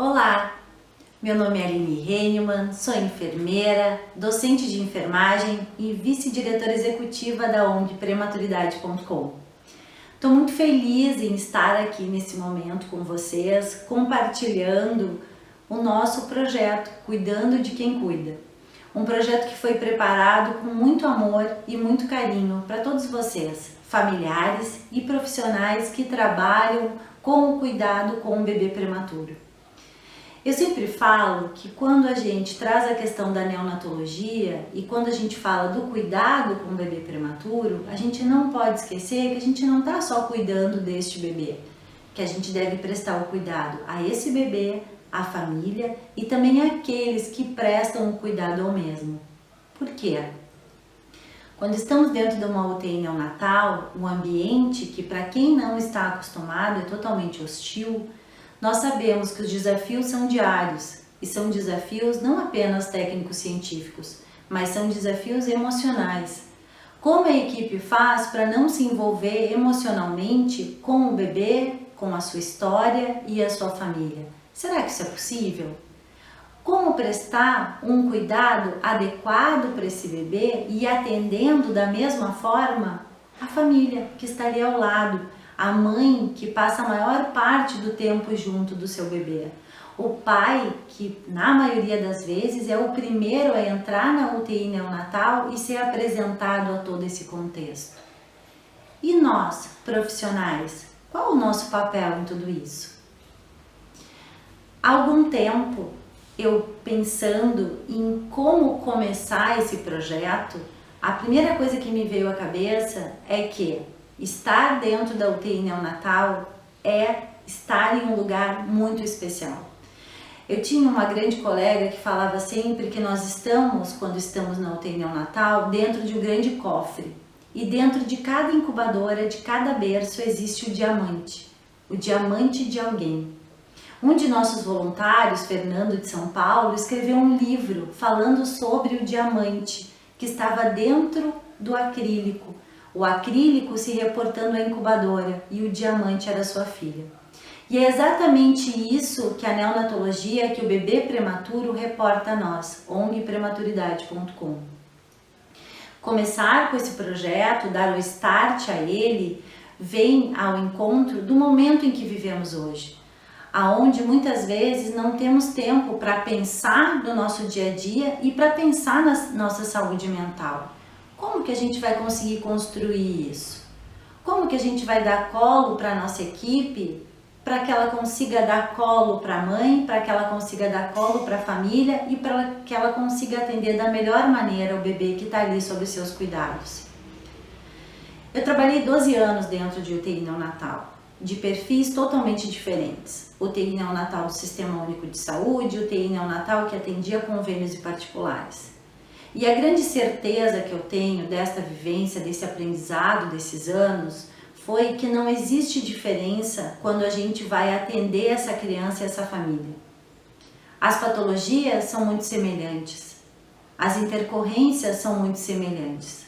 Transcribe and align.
Olá, 0.00 0.54
meu 1.20 1.34
nome 1.34 1.60
é 1.60 1.66
Aline 1.66 2.06
Heinemann, 2.08 2.72
sou 2.72 2.94
enfermeira, 2.94 4.00
docente 4.14 4.70
de 4.70 4.80
enfermagem 4.80 5.66
e 5.76 5.92
vice-diretora 5.92 6.72
executiva 6.72 7.48
da 7.48 7.68
ONG 7.68 7.94
Prematuridade.com. 7.94 9.32
Estou 10.14 10.30
muito 10.30 10.52
feliz 10.52 11.20
em 11.20 11.34
estar 11.34 11.80
aqui 11.80 12.04
nesse 12.04 12.36
momento 12.36 12.86
com 12.86 13.02
vocês, 13.02 13.84
compartilhando 13.88 15.20
o 15.68 15.82
nosso 15.82 16.28
projeto 16.28 16.92
Cuidando 17.04 17.60
de 17.60 17.72
Quem 17.72 17.98
Cuida. 17.98 18.36
Um 18.94 19.04
projeto 19.04 19.48
que 19.48 19.56
foi 19.56 19.74
preparado 19.74 20.60
com 20.60 20.72
muito 20.72 21.08
amor 21.08 21.44
e 21.66 21.76
muito 21.76 22.06
carinho 22.06 22.62
para 22.68 22.82
todos 22.82 23.06
vocês, 23.06 23.72
familiares 23.88 24.80
e 24.92 25.00
profissionais 25.00 25.90
que 25.90 26.04
trabalham 26.04 26.92
com 27.20 27.56
o 27.56 27.58
cuidado 27.58 28.18
com 28.18 28.40
o 28.40 28.44
bebê 28.44 28.68
prematuro. 28.68 29.47
Eu 30.44 30.52
sempre 30.52 30.86
falo 30.86 31.50
que 31.50 31.68
quando 31.68 32.06
a 32.06 32.14
gente 32.14 32.58
traz 32.58 32.90
a 32.90 32.94
questão 32.94 33.32
da 33.32 33.44
neonatologia 33.44 34.66
e 34.72 34.82
quando 34.82 35.08
a 35.08 35.12
gente 35.12 35.36
fala 35.36 35.72
do 35.72 35.90
cuidado 35.90 36.56
com 36.56 36.72
o 36.72 36.76
bebê 36.76 37.00
prematuro, 37.00 37.84
a 37.90 37.96
gente 37.96 38.22
não 38.22 38.50
pode 38.50 38.80
esquecer 38.80 39.30
que 39.30 39.36
a 39.36 39.40
gente 39.40 39.64
não 39.64 39.80
está 39.80 40.00
só 40.00 40.22
cuidando 40.22 40.80
deste 40.80 41.18
bebê, 41.18 41.56
que 42.14 42.22
a 42.22 42.26
gente 42.26 42.52
deve 42.52 42.76
prestar 42.76 43.20
o 43.20 43.24
cuidado 43.24 43.78
a 43.86 44.02
esse 44.02 44.30
bebê, 44.30 44.82
a 45.10 45.24
família 45.24 45.96
e 46.16 46.24
também 46.24 46.62
aqueles 46.62 47.28
que 47.28 47.42
prestam 47.42 48.10
o 48.10 48.18
cuidado 48.18 48.62
ao 48.62 48.72
mesmo. 48.72 49.20
Por 49.76 49.88
quê? 49.88 50.22
Quando 51.58 51.74
estamos 51.74 52.12
dentro 52.12 52.38
de 52.38 52.44
uma 52.44 52.76
UTI 52.76 52.98
neonatal, 53.00 53.92
um 53.98 54.06
ambiente 54.06 54.86
que 54.86 55.02
para 55.02 55.24
quem 55.24 55.56
não 55.56 55.76
está 55.76 56.06
acostumado 56.06 56.80
é 56.80 56.84
totalmente 56.84 57.42
hostil, 57.42 58.08
nós 58.60 58.78
sabemos 58.78 59.30
que 59.30 59.42
os 59.42 59.50
desafios 59.50 60.06
são 60.06 60.26
diários 60.26 60.98
e 61.22 61.26
são 61.26 61.50
desafios 61.50 62.20
não 62.20 62.38
apenas 62.38 62.88
técnicos 62.88 63.36
científicos, 63.36 64.18
mas 64.48 64.70
são 64.70 64.88
desafios 64.88 65.46
emocionais. 65.46 66.48
Como 67.00 67.26
a 67.26 67.36
equipe 67.36 67.78
faz 67.78 68.26
para 68.28 68.46
não 68.46 68.68
se 68.68 68.82
envolver 68.82 69.52
emocionalmente 69.52 70.78
com 70.82 71.08
o 71.08 71.12
bebê, 71.12 71.74
com 71.96 72.12
a 72.14 72.20
sua 72.20 72.40
história 72.40 73.22
e 73.26 73.42
a 73.42 73.48
sua 73.48 73.70
família? 73.70 74.26
Será 74.52 74.82
que 74.82 74.90
isso 74.90 75.02
é 75.02 75.06
possível? 75.06 75.76
Como 76.64 76.94
prestar 76.94 77.78
um 77.82 78.10
cuidado 78.10 78.74
adequado 78.82 79.74
para 79.74 79.86
esse 79.86 80.08
bebê 80.08 80.66
e 80.68 80.86
atendendo 80.86 81.72
da 81.72 81.86
mesma 81.86 82.32
forma 82.32 83.06
a 83.40 83.46
família 83.46 84.08
que 84.18 84.26
está 84.26 84.46
ali 84.46 84.60
ao 84.60 84.78
lado, 84.78 85.20
a 85.58 85.72
mãe 85.72 86.32
que 86.36 86.46
passa 86.46 86.82
a 86.82 86.88
maior 86.88 87.32
parte 87.32 87.78
do 87.78 87.90
tempo 87.90 88.36
junto 88.36 88.76
do 88.76 88.86
seu 88.86 89.06
bebê, 89.06 89.48
o 89.98 90.10
pai 90.10 90.72
que 90.86 91.20
na 91.26 91.52
maioria 91.52 92.00
das 92.00 92.24
vezes 92.24 92.68
é 92.68 92.78
o 92.78 92.92
primeiro 92.92 93.52
a 93.52 93.60
entrar 93.60 94.12
na 94.12 94.34
UTI 94.36 94.68
neonatal 94.68 95.52
e 95.52 95.58
ser 95.58 95.78
apresentado 95.78 96.72
a 96.72 96.78
todo 96.78 97.04
esse 97.04 97.24
contexto. 97.24 97.98
E 99.02 99.16
nós, 99.16 99.70
profissionais, 99.84 100.86
qual 101.10 101.32
o 101.32 101.36
nosso 101.36 101.68
papel 101.70 102.20
em 102.20 102.24
tudo 102.24 102.48
isso? 102.48 102.96
Há 104.80 104.92
algum 104.92 105.28
tempo 105.28 105.92
eu 106.38 106.76
pensando 106.84 107.80
em 107.88 108.28
como 108.30 108.78
começar 108.78 109.58
esse 109.58 109.78
projeto, 109.78 110.60
a 111.02 111.12
primeira 111.12 111.56
coisa 111.56 111.78
que 111.78 111.90
me 111.90 112.04
veio 112.04 112.30
à 112.30 112.34
cabeça 112.34 113.14
é 113.28 113.48
que 113.48 113.82
estar 114.18 114.80
dentro 114.80 115.14
da 115.14 115.28
UTI 115.28 115.60
neonatal 115.60 116.52
é 116.82 117.22
estar 117.46 117.96
em 117.96 118.06
um 118.06 118.16
lugar 118.16 118.66
muito 118.66 119.02
especial. 119.02 119.68
Eu 120.48 120.62
tinha 120.62 120.88
uma 120.88 121.04
grande 121.04 121.36
colega 121.36 121.88
que 121.88 122.00
falava 122.00 122.40
sempre 122.40 122.88
que 122.88 123.00
nós 123.00 123.24
estamos, 123.24 123.92
quando 123.92 124.16
estamos 124.16 124.58
na 124.58 124.72
UTI 124.72 124.96
neonatal, 124.96 125.68
dentro 125.68 126.02
de 126.02 126.16
um 126.16 126.20
grande 126.20 126.50
cofre. 126.52 127.14
E 127.54 127.66
dentro 127.66 128.00
de 128.00 128.18
cada 128.18 128.52
incubadora, 128.52 129.28
de 129.28 129.38
cada 129.38 129.74
berço, 129.74 130.22
existe 130.22 130.70
o 130.70 130.74
diamante. 130.74 131.50
O 131.88 131.96
diamante 131.96 132.64
de 132.64 132.80
alguém. 132.80 133.36
Um 134.02 134.14
de 134.14 134.28
nossos 134.28 134.64
voluntários, 134.64 135.46
Fernando 135.46 135.96
de 135.96 136.08
São 136.08 136.28
Paulo, 136.28 136.74
escreveu 136.74 137.16
um 137.16 137.36
livro 137.36 137.88
falando 137.92 138.46
sobre 138.46 138.96
o 138.96 139.04
diamante 139.04 139.92
que 140.16 140.26
estava 140.26 140.70
dentro 140.70 141.34
do 141.58 141.76
acrílico 141.76 142.54
o 142.98 143.04
acrílico 143.04 143.78
se 143.78 143.92
reportando 143.92 144.56
à 144.56 144.60
incubadora 144.60 145.44
e 145.52 145.62
o 145.62 145.70
diamante 145.70 146.28
era 146.28 146.42
sua 146.42 146.64
filha. 146.64 147.06
E 147.70 147.78
é 147.78 147.88
exatamente 147.88 148.92
isso 148.92 149.36
que 149.36 149.46
a 149.46 149.52
neonatologia, 149.52 150.50
que 150.50 150.64
o 150.64 150.68
bebê 150.68 151.02
prematuro 151.02 151.70
reporta 151.70 152.32
a 152.32 152.36
nós, 152.36 152.84
ongprematuridade.com. 152.88 154.58
Começar 156.00 156.72
com 156.72 156.76
esse 156.76 156.96
projeto, 156.96 157.68
dar 157.68 157.94
o 157.94 158.00
start 158.00 158.68
a 158.68 158.82
ele, 158.82 159.44
vem 159.78 160.34
ao 160.36 160.58
encontro 160.58 161.22
do 161.22 161.36
momento 161.36 161.86
em 161.86 161.92
que 161.92 162.04
vivemos 162.04 162.52
hoje, 162.52 162.98
aonde 163.52 164.02
muitas 164.02 164.44
vezes 164.44 164.92
não 164.92 165.12
temos 165.12 165.48
tempo 165.54 165.98
para 165.98 166.22
pensar 166.22 167.04
no 167.04 167.14
nosso 167.14 167.46
dia 167.46 167.70
a 167.70 167.76
dia 167.76 168.18
e 168.22 168.32
para 168.32 168.50
pensar 168.50 169.04
na 169.04 169.14
nossa 169.34 169.62
saúde 169.62 170.08
mental. 170.08 170.77
Como 171.18 171.42
que 171.42 171.50
a 171.50 171.56
gente 171.56 171.80
vai 171.80 171.94
conseguir 171.98 172.40
construir 172.40 173.30
isso? 173.30 173.66
Como 174.24 174.46
que 174.46 174.56
a 174.56 174.60
gente 174.60 174.84
vai 174.84 175.02
dar 175.02 175.30
colo 175.30 175.76
para 175.76 175.92
a 175.92 175.94
nossa 175.96 176.22
equipe 176.22 177.06
para 177.44 177.60
que 177.60 177.72
ela 177.72 177.86
consiga 177.86 178.42
dar 178.42 178.74
colo 178.76 179.20
para 179.20 179.40
a 179.40 179.46
mãe, 179.46 179.86
para 179.86 180.02
que 180.02 180.10
ela 180.10 180.24
consiga 180.24 180.68
dar 180.68 180.92
colo 180.92 181.24
para 181.24 181.36
a 181.36 181.40
família 181.40 182.04
e 182.10 182.16
para 182.16 182.56
que 182.64 182.74
ela 182.74 182.92
consiga 182.92 183.38
atender 183.38 183.76
da 183.78 183.90
melhor 183.90 184.28
maneira 184.28 184.76
o 184.76 184.80
bebê 184.80 185.14
que 185.14 185.24
está 185.24 185.40
ali 185.40 185.60
sob 185.60 185.84
seus 185.86 186.10
cuidados. 186.10 186.82
Eu 188.34 188.44
trabalhei 188.44 188.82
12 188.82 189.14
anos 189.14 189.46
dentro 189.46 189.80
de 189.80 189.94
UTI 189.94 190.20
neonatal, 190.20 190.92
de 191.18 191.36
perfis 191.36 191.94
totalmente 191.94 192.46
diferentes. 192.48 193.34
UTI 193.40 193.74
neonatal 193.74 194.26
do 194.26 194.32
Sistema 194.32 194.84
Único 194.84 195.06
de 195.06 195.16
Saúde, 195.16 195.78
UTI 195.78 196.10
neonatal 196.10 196.66
que 196.66 196.76
atendia 196.76 197.18
convênios 197.20 197.72
e 197.72 197.78
particulares. 197.78 198.77
E 199.34 199.46
a 199.46 199.54
grande 199.54 199.82
certeza 199.82 200.62
que 200.62 200.72
eu 200.72 200.80
tenho 200.80 201.26
desta 201.26 201.60
vivência, 201.60 202.20
desse 202.20 202.44
aprendizado 202.44 203.30
desses 203.30 203.68
anos, 203.68 204.26
foi 204.54 204.94
que 204.94 205.06
não 205.06 205.28
existe 205.28 205.80
diferença 205.80 206.78
quando 206.82 207.04
a 207.04 207.10
gente 207.10 207.44
vai 207.44 207.74
atender 207.74 208.26
essa 208.26 208.52
criança 208.54 209.02
e 209.02 209.06
essa 209.06 209.26
família. 209.26 209.74
As 210.80 211.00
patologias 211.00 211.84
são 211.84 212.04
muito 212.04 212.24
semelhantes, 212.24 213.16
as 213.76 213.96
intercorrências 213.96 214.96
são 214.96 215.18
muito 215.20 215.38
semelhantes. 215.38 216.26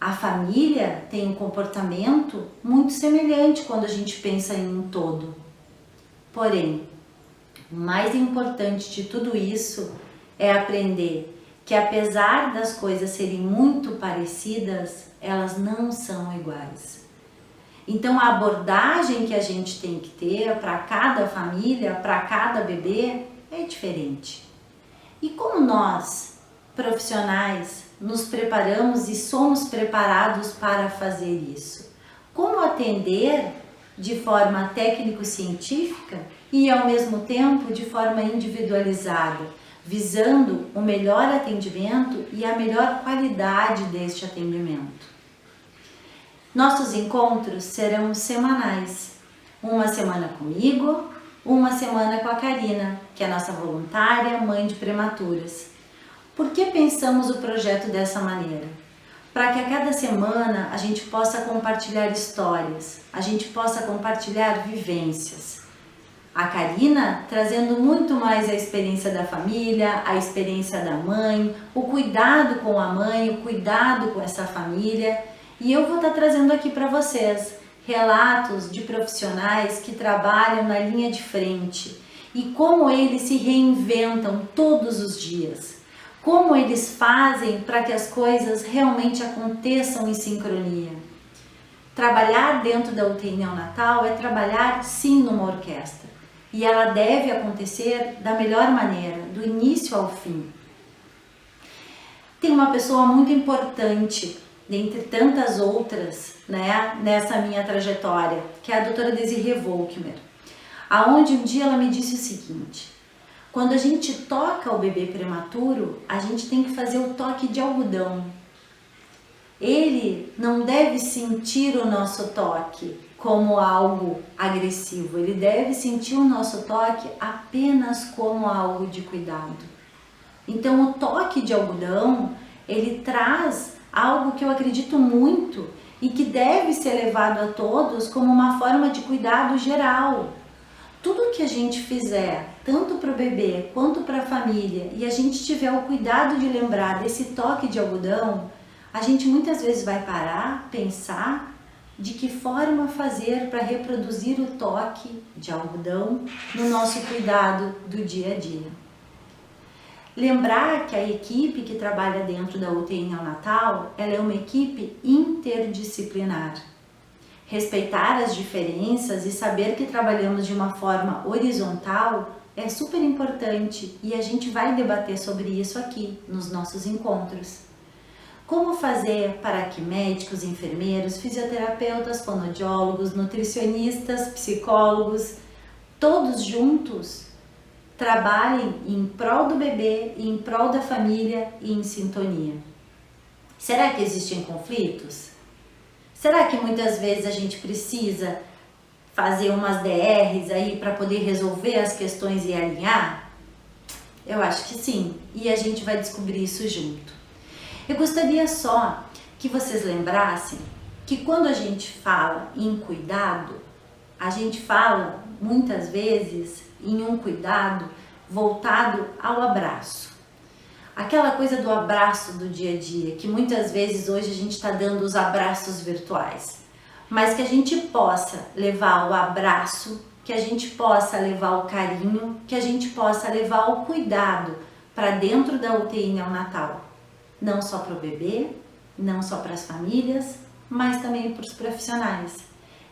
A 0.00 0.12
família 0.12 1.04
tem 1.10 1.28
um 1.28 1.34
comportamento 1.34 2.46
muito 2.62 2.92
semelhante 2.92 3.62
quando 3.62 3.84
a 3.84 3.88
gente 3.88 4.20
pensa 4.20 4.54
em 4.54 4.78
um 4.78 4.88
todo. 4.88 5.34
Porém, 6.32 6.88
o 7.70 7.76
mais 7.76 8.14
importante 8.14 8.90
de 8.90 9.04
tudo 9.04 9.36
isso 9.36 9.92
é 10.38 10.52
aprender 10.52 11.37
que 11.68 11.74
apesar 11.74 12.54
das 12.54 12.72
coisas 12.72 13.10
serem 13.10 13.40
muito 13.40 13.96
parecidas, 13.96 15.08
elas 15.20 15.58
não 15.58 15.92
são 15.92 16.34
iguais. 16.34 17.04
Então 17.86 18.18
a 18.18 18.36
abordagem 18.36 19.26
que 19.26 19.34
a 19.34 19.42
gente 19.42 19.78
tem 19.78 19.98
que 19.98 20.08
ter 20.08 20.56
para 20.60 20.78
cada 20.78 21.26
família, 21.26 21.96
para 21.96 22.20
cada 22.20 22.62
bebê 22.62 23.26
é 23.52 23.64
diferente. 23.64 24.48
E 25.20 25.28
como 25.28 25.60
nós, 25.60 26.38
profissionais, 26.74 27.84
nos 28.00 28.22
preparamos 28.22 29.06
e 29.10 29.14
somos 29.14 29.68
preparados 29.68 30.52
para 30.52 30.88
fazer 30.88 31.34
isso? 31.54 31.92
Como 32.32 32.60
atender 32.60 33.52
de 33.98 34.18
forma 34.20 34.70
técnico-científica 34.74 36.16
e 36.50 36.70
ao 36.70 36.86
mesmo 36.86 37.26
tempo 37.26 37.74
de 37.74 37.84
forma 37.84 38.22
individualizada? 38.22 39.57
Visando 39.88 40.66
o 40.74 40.82
melhor 40.82 41.24
atendimento 41.34 42.26
e 42.30 42.44
a 42.44 42.54
melhor 42.54 43.00
qualidade 43.02 43.84
deste 43.84 44.26
atendimento. 44.26 45.06
Nossos 46.54 46.92
encontros 46.92 47.64
serão 47.64 48.14
semanais, 48.14 49.12
uma 49.62 49.88
semana 49.88 50.28
comigo, 50.28 51.08
uma 51.42 51.72
semana 51.72 52.18
com 52.18 52.28
a 52.28 52.34
Karina, 52.34 53.00
que 53.14 53.24
é 53.24 53.28
nossa 53.28 53.52
voluntária 53.52 54.36
mãe 54.42 54.66
de 54.66 54.74
prematuras. 54.74 55.70
Por 56.36 56.50
que 56.50 56.66
pensamos 56.66 57.30
o 57.30 57.38
projeto 57.38 57.90
dessa 57.90 58.20
maneira? 58.20 58.68
Para 59.32 59.54
que 59.54 59.60
a 59.60 59.70
cada 59.70 59.94
semana 59.94 60.68
a 60.70 60.76
gente 60.76 61.00
possa 61.02 61.42
compartilhar 61.42 62.08
histórias, 62.08 63.00
a 63.10 63.22
gente 63.22 63.46
possa 63.46 63.84
compartilhar 63.84 64.66
vivências 64.66 65.57
a 66.38 66.46
Karina 66.46 67.24
trazendo 67.28 67.80
muito 67.80 68.14
mais 68.14 68.48
a 68.48 68.54
experiência 68.54 69.10
da 69.10 69.24
família, 69.24 70.04
a 70.06 70.14
experiência 70.14 70.78
da 70.78 70.92
mãe, 70.92 71.52
o 71.74 71.82
cuidado 71.82 72.60
com 72.60 72.78
a 72.78 72.92
mãe, 72.92 73.30
o 73.30 73.38
cuidado 73.38 74.12
com 74.12 74.22
essa 74.22 74.44
família. 74.44 75.20
E 75.60 75.72
eu 75.72 75.88
vou 75.88 75.96
estar 75.96 76.10
trazendo 76.10 76.52
aqui 76.52 76.70
para 76.70 76.86
vocês 76.86 77.54
relatos 77.84 78.70
de 78.70 78.82
profissionais 78.82 79.80
que 79.80 79.96
trabalham 79.96 80.62
na 80.62 80.78
linha 80.78 81.10
de 81.10 81.20
frente 81.20 82.00
e 82.32 82.52
como 82.52 82.88
eles 82.88 83.22
se 83.22 83.36
reinventam 83.36 84.42
todos 84.54 85.00
os 85.00 85.20
dias. 85.20 85.78
Como 86.22 86.54
eles 86.54 86.94
fazem 86.96 87.62
para 87.62 87.82
que 87.82 87.92
as 87.92 88.10
coisas 88.10 88.62
realmente 88.62 89.24
aconteçam 89.24 90.06
em 90.06 90.14
sincronia. 90.14 90.92
Trabalhar 91.96 92.62
dentro 92.62 92.92
da 92.92 93.08
UTI 93.08 93.32
neonatal 93.32 94.06
é 94.06 94.12
trabalhar 94.12 94.84
sim 94.84 95.20
numa 95.24 95.42
orquestra 95.42 96.17
e 96.58 96.64
ela 96.64 96.86
deve 96.86 97.30
acontecer 97.30 98.16
da 98.20 98.34
melhor 98.34 98.72
maneira, 98.72 99.22
do 99.32 99.46
início 99.46 99.96
ao 99.96 100.10
fim. 100.10 100.52
Tem 102.40 102.50
uma 102.50 102.72
pessoa 102.72 103.06
muito 103.06 103.30
importante, 103.30 104.36
dentre 104.68 105.02
tantas 105.02 105.60
outras, 105.60 106.34
né, 106.48 106.98
nessa 107.00 107.40
minha 107.42 107.62
trajetória, 107.62 108.42
que 108.60 108.72
é 108.72 108.80
a 108.80 108.84
doutora 108.84 109.14
Desiree 109.14 109.54
Volkmer, 109.54 110.16
aonde 110.90 111.34
um 111.34 111.44
dia 111.44 111.62
ela 111.62 111.76
me 111.76 111.90
disse 111.90 112.16
o 112.16 112.18
seguinte: 112.18 112.88
quando 113.52 113.72
a 113.72 113.78
gente 113.78 114.12
toca 114.22 114.74
o 114.74 114.80
bebê 114.80 115.06
prematuro, 115.06 116.02
a 116.08 116.18
gente 116.18 116.48
tem 116.48 116.64
que 116.64 116.74
fazer 116.74 116.98
o 116.98 117.14
toque 117.14 117.46
de 117.46 117.60
algodão. 117.60 118.24
Ele 119.60 120.32
não 120.36 120.62
deve 120.62 120.98
sentir 120.98 121.76
o 121.76 121.86
nosso 121.86 122.32
toque 122.32 122.98
como 123.18 123.58
algo 123.58 124.22
agressivo, 124.38 125.18
ele 125.18 125.34
deve 125.34 125.74
sentir 125.74 126.14
o 126.14 126.24
nosso 126.24 126.62
toque 126.62 127.08
apenas 127.20 128.04
como 128.16 128.46
algo 128.46 128.86
de 128.86 129.02
cuidado. 129.02 129.56
Então, 130.46 130.90
o 130.90 130.92
toque 130.94 131.42
de 131.42 131.52
algodão, 131.52 132.30
ele 132.68 133.02
traz 133.04 133.76
algo 133.92 134.32
que 134.32 134.44
eu 134.44 134.50
acredito 134.50 134.98
muito 134.98 135.68
e 136.00 136.08
que 136.10 136.24
deve 136.24 136.72
ser 136.72 136.92
levado 137.04 137.40
a 137.40 137.48
todos 137.48 138.08
como 138.08 138.32
uma 138.32 138.56
forma 138.58 138.90
de 138.90 139.00
cuidado 139.00 139.58
geral. 139.58 140.28
Tudo 141.02 141.32
que 141.32 141.42
a 141.42 141.48
gente 141.48 141.80
fizer, 141.80 142.48
tanto 142.64 142.94
para 142.94 143.10
o 143.10 143.16
bebê 143.16 143.70
quanto 143.74 144.00
para 144.00 144.18
a 144.18 144.26
família, 144.26 144.90
e 144.94 145.04
a 145.04 145.10
gente 145.10 145.44
tiver 145.44 145.72
o 145.72 145.82
cuidado 145.82 146.38
de 146.38 146.48
lembrar 146.48 147.00
desse 147.02 147.24
toque 147.26 147.66
de 147.66 147.80
algodão, 147.80 148.50
a 148.94 149.02
gente 149.02 149.26
muitas 149.26 149.60
vezes 149.60 149.84
vai 149.84 150.02
parar, 150.02 150.68
pensar 150.70 151.57
de 151.98 152.14
que 152.14 152.28
forma 152.28 152.86
fazer 152.86 153.50
para 153.50 153.62
reproduzir 153.62 154.40
o 154.40 154.46
toque 154.52 155.22
de 155.36 155.50
algodão 155.50 156.20
no 156.54 156.68
nosso 156.68 157.00
cuidado 157.06 157.74
do 157.88 158.04
dia 158.04 158.36
a 158.36 158.38
dia. 158.38 158.68
Lembrar 160.16 160.86
que 160.86 160.96
a 160.96 161.08
equipe 161.08 161.62
que 161.62 161.76
trabalha 161.76 162.24
dentro 162.24 162.58
da 162.58 162.70
UTI 162.70 163.04
neonatal, 163.04 163.92
ela 163.96 164.14
é 164.14 164.20
uma 164.20 164.34
equipe 164.34 164.96
interdisciplinar. 165.02 166.54
Respeitar 167.46 168.22
as 168.22 168.34
diferenças 168.34 169.24
e 169.24 169.30
saber 169.30 169.74
que 169.74 169.86
trabalhamos 169.86 170.46
de 170.46 170.52
uma 170.52 170.72
forma 170.72 171.26
horizontal 171.26 172.36
é 172.56 172.68
super 172.68 173.00
importante 173.00 173.96
e 174.02 174.12
a 174.12 174.20
gente 174.20 174.50
vai 174.50 174.74
debater 174.74 175.16
sobre 175.16 175.48
isso 175.48 175.78
aqui 175.78 176.18
nos 176.28 176.50
nossos 176.50 176.84
encontros. 176.86 177.67
Como 178.48 178.72
fazer 178.72 179.40
para 179.42 179.66
que 179.66 179.78
médicos, 179.78 180.42
enfermeiros, 180.42 181.18
fisioterapeutas, 181.18 182.24
fonoaudiólogos, 182.24 183.14
nutricionistas, 183.14 184.28
psicólogos, 184.28 185.34
todos 186.00 186.42
juntos 186.42 187.26
trabalhem 187.98 188.74
em 188.86 189.04
prol 189.04 189.48
do 189.48 189.56
bebê, 189.56 190.14
em 190.16 190.38
prol 190.38 190.70
da 190.70 190.80
família 190.80 191.52
e 191.60 191.74
em 191.74 191.82
sintonia. 191.82 192.54
Será 193.58 193.90
que 193.90 194.02
existem 194.02 194.40
conflitos? 194.44 195.28
Será 196.14 196.46
que 196.46 196.56
muitas 196.56 196.98
vezes 196.98 197.26
a 197.26 197.30
gente 197.30 197.58
precisa 197.58 198.40
fazer 199.12 199.50
umas 199.50 199.82
DRs 199.82 200.50
aí 200.50 200.78
para 200.78 200.92
poder 200.92 201.18
resolver 201.18 201.78
as 201.78 201.98
questões 201.98 202.46
e 202.46 202.54
alinhar? 202.54 203.30
Eu 204.26 204.42
acho 204.42 204.68
que 204.68 204.74
sim, 204.74 205.16
e 205.34 205.50
a 205.50 205.56
gente 205.56 205.84
vai 205.84 205.98
descobrir 205.98 206.42
isso 206.42 206.66
junto. 206.66 207.17
Eu 207.88 207.96
gostaria 207.96 208.46
só 208.46 209.02
que 209.38 209.48
vocês 209.48 209.82
lembrassem 209.82 210.58
que 211.06 211.24
quando 211.24 211.46
a 211.46 211.54
gente 211.54 211.90
fala 211.90 212.52
em 212.54 212.76
cuidado, 212.76 213.54
a 214.20 214.28
gente 214.28 214.60
fala 214.60 215.24
muitas 215.40 215.88
vezes 215.88 216.64
em 216.84 217.02
um 217.02 217.16
cuidado 217.16 217.86
voltado 218.28 219.06
ao 219.22 219.40
abraço. 219.40 220.12
Aquela 220.94 221.30
coisa 221.30 221.62
do 221.62 221.70
abraço 221.70 222.32
do 222.32 222.50
dia 222.50 222.74
a 222.74 222.78
dia, 222.78 223.16
que 223.16 223.26
muitas 223.26 223.72
vezes 223.72 224.06
hoje 224.10 224.32
a 224.32 224.34
gente 224.34 224.52
está 224.52 224.70
dando 224.70 225.02
os 225.02 225.16
abraços 225.16 225.80
virtuais, 225.80 226.58
mas 227.08 227.34
que 227.34 227.42
a 227.42 227.46
gente 227.46 227.74
possa 227.86 228.48
levar 228.54 229.08
o 229.08 229.14
abraço, 229.14 230.04
que 230.22 230.32
a 230.34 230.40
gente 230.40 230.68
possa 230.70 231.16
levar 231.16 231.52
o 231.52 231.62
carinho, 231.62 232.38
que 232.46 232.54
a 232.54 232.60
gente 232.60 232.90
possa 232.90 233.30
levar 233.30 233.70
o 233.70 233.86
cuidado 233.86 234.56
para 234.94 235.12
dentro 235.12 235.58
da 235.58 235.72
UTI 235.74 236.12
neonatal, 236.12 236.87
não 237.40 237.62
só 237.62 237.78
para 237.78 237.94
o 237.94 238.00
bebê, 238.00 238.50
não 238.98 239.22
só 239.22 239.38
para 239.38 239.54
as 239.54 239.64
famílias, 239.64 240.36
mas 240.68 241.00
também 241.00 241.32
para 241.32 241.44
os 241.44 241.52
profissionais. 241.52 242.36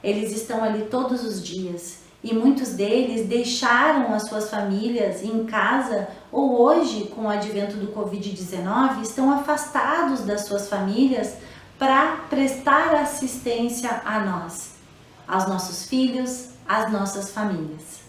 Eles 0.02 0.32
estão 0.32 0.62
ali 0.62 0.86
todos 0.86 1.24
os 1.24 1.44
dias 1.44 1.98
e 2.22 2.34
muitos 2.34 2.70
deles 2.70 3.28
deixaram 3.28 4.12
as 4.14 4.28
suas 4.28 4.48
famílias 4.48 5.22
em 5.22 5.44
casa 5.44 6.08
ou 6.30 6.60
hoje, 6.60 7.12
com 7.14 7.22
o 7.22 7.28
advento 7.28 7.76
do 7.76 7.92
Covid-19, 7.92 9.02
estão 9.02 9.30
afastados 9.30 10.20
das 10.20 10.42
suas 10.42 10.68
famílias 10.68 11.36
para 11.78 12.16
prestar 12.30 12.94
assistência 12.94 14.02
a 14.04 14.20
nós, 14.20 14.76
aos 15.26 15.46
nossos 15.48 15.86
filhos, 15.86 16.50
às 16.66 16.90
nossas 16.90 17.30
famílias. 17.30 18.00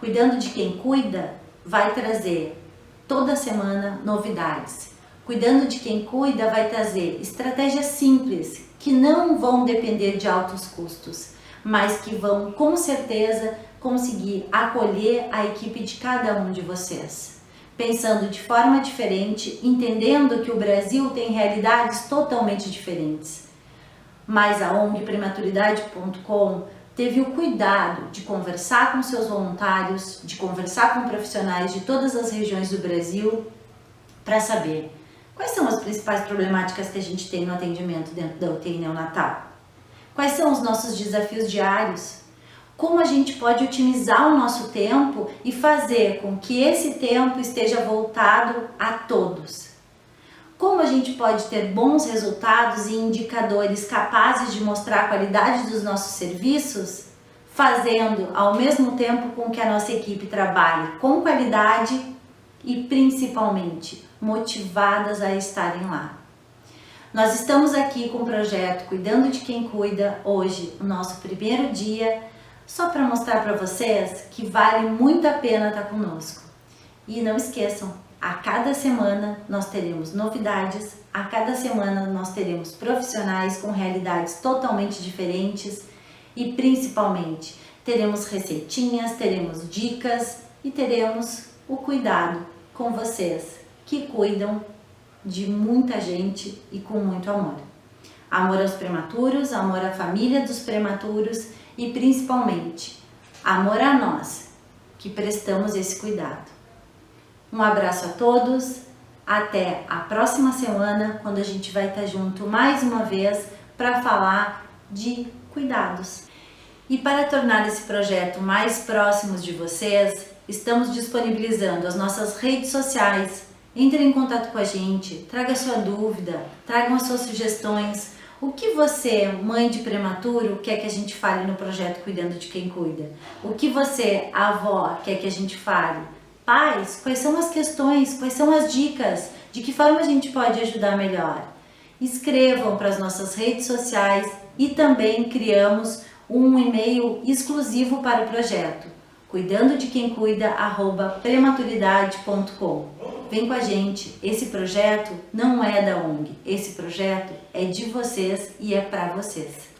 Cuidando 0.00 0.38
de 0.38 0.50
quem 0.50 0.76
cuida, 0.78 1.34
vai 1.64 1.94
trazer 1.94 2.60
toda 3.06 3.36
semana 3.36 4.00
novidades. 4.04 4.93
Cuidando 5.24 5.66
de 5.66 5.78
quem 5.78 6.04
cuida, 6.04 6.50
vai 6.50 6.68
trazer 6.68 7.18
estratégias 7.20 7.86
simples 7.86 8.64
que 8.78 8.92
não 8.92 9.38
vão 9.38 9.64
depender 9.64 10.16
de 10.16 10.28
altos 10.28 10.66
custos 10.66 11.34
mas 11.64 12.02
que 12.02 12.14
vão 12.14 12.52
com 12.52 12.76
certeza 12.76 13.56
conseguir 13.80 14.46
acolher 14.52 15.26
a 15.32 15.46
equipe 15.46 15.82
de 15.82 15.96
cada 15.96 16.34
um 16.34 16.52
de 16.52 16.60
vocês. 16.60 17.40
Pensando 17.76 18.30
de 18.30 18.40
forma 18.40 18.80
diferente, 18.80 19.58
entendendo 19.62 20.42
que 20.44 20.52
o 20.52 20.58
Brasil 20.58 21.10
tem 21.10 21.32
realidades 21.32 22.06
totalmente 22.08 22.70
diferentes. 22.70 23.48
Mas 24.26 24.62
a 24.62 24.72
ONG 24.72 25.04
Prematuridade.com 25.04 26.62
teve 26.94 27.20
o 27.20 27.32
cuidado 27.32 28.10
de 28.12 28.20
conversar 28.20 28.92
com 28.92 29.02
seus 29.02 29.26
voluntários, 29.26 30.20
de 30.22 30.36
conversar 30.36 30.94
com 30.94 31.08
profissionais 31.08 31.74
de 31.74 31.80
todas 31.80 32.14
as 32.14 32.30
regiões 32.30 32.70
do 32.70 32.78
Brasil 32.78 33.46
para 34.24 34.38
saber 34.38 34.93
quais 35.34 35.50
são 35.50 35.66
as 35.66 35.80
principais 35.80 36.24
problemáticas 36.24 36.88
que 36.88 36.98
a 36.98 37.02
gente 37.02 37.28
tem 37.28 37.44
no 37.44 37.54
atendimento 37.54 38.12
dentro 38.12 38.38
da 38.38 38.52
UTI 38.52 38.78
neonatal. 38.78 39.42
Quais 40.14 40.32
são 40.32 40.52
os 40.52 40.62
nossos 40.62 40.96
desafios 40.96 41.50
diários? 41.50 42.18
Como 42.76 43.00
a 43.00 43.04
gente 43.04 43.34
pode 43.34 43.64
otimizar 43.64 44.28
o 44.28 44.38
nosso 44.38 44.68
tempo 44.68 45.30
e 45.44 45.52
fazer 45.52 46.20
com 46.20 46.36
que 46.36 46.62
esse 46.62 46.94
tempo 46.94 47.40
esteja 47.40 47.80
voltado 47.80 48.68
a 48.78 48.92
todos? 48.92 49.68
Como 50.58 50.80
a 50.80 50.86
gente 50.86 51.12
pode 51.12 51.44
ter 51.44 51.72
bons 51.72 52.06
resultados 52.06 52.86
e 52.86 52.94
indicadores 52.94 53.84
capazes 53.84 54.54
de 54.54 54.62
mostrar 54.62 55.00
a 55.00 55.08
qualidade 55.08 55.70
dos 55.70 55.82
nossos 55.82 56.12
serviços, 56.12 57.06
fazendo 57.52 58.28
ao 58.34 58.54
mesmo 58.54 58.92
tempo 58.92 59.28
com 59.30 59.50
que 59.50 59.60
a 59.60 59.70
nossa 59.70 59.92
equipe 59.92 60.26
trabalhe 60.26 60.98
com 61.00 61.20
qualidade 61.20 62.13
e 62.64 62.84
principalmente 62.84 64.04
motivadas 64.20 65.20
a 65.20 65.34
estarem 65.34 65.86
lá? 65.86 66.18
Nós 67.12 67.34
estamos 67.38 67.74
aqui 67.74 68.08
com 68.08 68.18
o 68.18 68.24
projeto 68.24 68.88
Cuidando 68.88 69.30
de 69.30 69.40
Quem 69.40 69.68
Cuida 69.68 70.20
hoje, 70.24 70.74
o 70.80 70.84
nosso 70.84 71.20
primeiro 71.20 71.72
dia, 71.72 72.22
só 72.66 72.88
para 72.88 73.02
mostrar 73.02 73.44
para 73.44 73.56
vocês 73.56 74.26
que 74.30 74.46
vale 74.46 74.88
muito 74.90 75.26
a 75.28 75.34
pena 75.34 75.68
estar 75.68 75.84
conosco. 75.84 76.42
E 77.06 77.20
não 77.20 77.36
esqueçam, 77.36 77.94
a 78.20 78.34
cada 78.34 78.72
semana 78.72 79.38
nós 79.48 79.70
teremos 79.70 80.12
novidades, 80.14 80.96
a 81.12 81.24
cada 81.24 81.54
semana 81.54 82.06
nós 82.06 82.32
teremos 82.32 82.72
profissionais 82.72 83.58
com 83.58 83.70
realidades 83.70 84.40
totalmente 84.40 85.02
diferentes 85.02 85.84
e 86.34 86.52
principalmente 86.54 87.54
teremos 87.84 88.26
receitinhas, 88.26 89.12
teremos 89.12 89.70
dicas 89.70 90.38
e 90.64 90.70
teremos 90.70 91.44
o 91.68 91.76
cuidado 91.76 92.53
com 92.74 92.92
vocês 92.92 93.60
que 93.86 94.08
cuidam 94.08 94.64
de 95.24 95.46
muita 95.46 96.00
gente 96.00 96.60
e 96.70 96.80
com 96.80 96.98
muito 96.98 97.30
amor. 97.30 97.56
Amor 98.30 98.60
aos 98.60 98.72
prematuros, 98.72 99.52
amor 99.52 99.78
à 99.78 99.92
família 99.92 100.42
dos 100.42 100.60
prematuros 100.60 101.50
e 101.78 101.92
principalmente 101.92 103.02
amor 103.44 103.80
a 103.80 103.94
nós 103.94 104.50
que 104.98 105.08
prestamos 105.08 105.74
esse 105.74 106.00
cuidado. 106.00 106.50
Um 107.52 107.62
abraço 107.62 108.06
a 108.06 108.08
todos, 108.08 108.80
até 109.26 109.84
a 109.88 110.00
próxima 110.00 110.52
semana, 110.52 111.20
quando 111.22 111.38
a 111.38 111.44
gente 111.44 111.70
vai 111.70 111.88
estar 111.88 112.06
junto 112.06 112.46
mais 112.46 112.82
uma 112.82 113.04
vez 113.04 113.46
para 113.76 114.02
falar 114.02 114.66
de 114.90 115.28
cuidados. 115.52 116.24
E 116.88 116.98
para 116.98 117.24
tornar 117.24 117.66
esse 117.66 117.82
projeto 117.82 118.40
mais 118.40 118.80
próximo 118.80 119.38
de 119.38 119.52
vocês, 119.52 120.33
estamos 120.48 120.92
disponibilizando 120.92 121.86
as 121.86 121.94
nossas 121.94 122.38
redes 122.38 122.70
sociais. 122.70 123.44
Entre 123.74 124.02
em 124.02 124.12
contato 124.12 124.52
com 124.52 124.58
a 124.58 124.64
gente, 124.64 125.26
traga 125.30 125.56
sua 125.56 125.76
dúvida, 125.78 126.40
tragam 126.66 126.94
as 126.94 127.02
suas 127.02 127.22
sugestões. 127.22 128.12
O 128.40 128.52
que 128.52 128.70
você, 128.70 129.26
mãe 129.28 129.68
de 129.68 129.78
prematuro, 129.80 130.60
quer 130.62 130.76
que 130.76 130.86
a 130.86 130.90
gente 130.90 131.14
fale 131.14 131.46
no 131.46 131.56
projeto 131.56 132.04
Cuidando 132.04 132.38
de 132.38 132.48
Quem 132.48 132.68
Cuida? 132.68 133.10
O 133.42 133.54
que 133.54 133.70
você, 133.70 134.28
avó, 134.32 135.00
quer 135.02 135.18
que 135.18 135.26
a 135.26 135.30
gente 135.30 135.56
fale? 135.56 136.00
Pais, 136.44 137.00
quais 137.02 137.20
são 137.20 137.38
as 137.38 137.50
questões, 137.50 138.18
quais 138.18 138.34
são 138.34 138.54
as 138.54 138.72
dicas, 138.72 139.30
de 139.50 139.62
que 139.62 139.72
forma 139.72 140.00
a 140.00 140.04
gente 140.04 140.28
pode 140.28 140.60
ajudar 140.60 140.96
melhor? 140.96 141.42
Escrevam 141.98 142.76
para 142.76 142.90
as 142.90 142.98
nossas 142.98 143.34
redes 143.34 143.66
sociais 143.66 144.30
e 144.58 144.68
também 144.68 145.24
criamos 145.24 146.02
um 146.28 146.58
e-mail 146.58 147.22
exclusivo 147.24 148.02
para 148.02 148.24
o 148.24 148.28
projeto, 148.28 148.86
cuidando 149.34 149.76
de 149.76 149.88
quem 149.88 150.10
cuida, 150.10 150.50
arroba 150.50 151.18
prematuridade.com. 151.20 152.88
Vem 153.28 153.48
com 153.48 153.52
a 153.52 153.58
gente, 153.58 154.14
esse 154.22 154.46
projeto 154.46 155.10
não 155.32 155.64
é 155.64 155.82
da 155.82 155.96
ONG, 155.96 156.30
esse 156.46 156.76
projeto 156.76 157.32
é 157.52 157.64
de 157.64 157.86
vocês 157.86 158.52
e 158.60 158.74
é 158.74 158.80
para 158.80 159.08
vocês. 159.08 159.73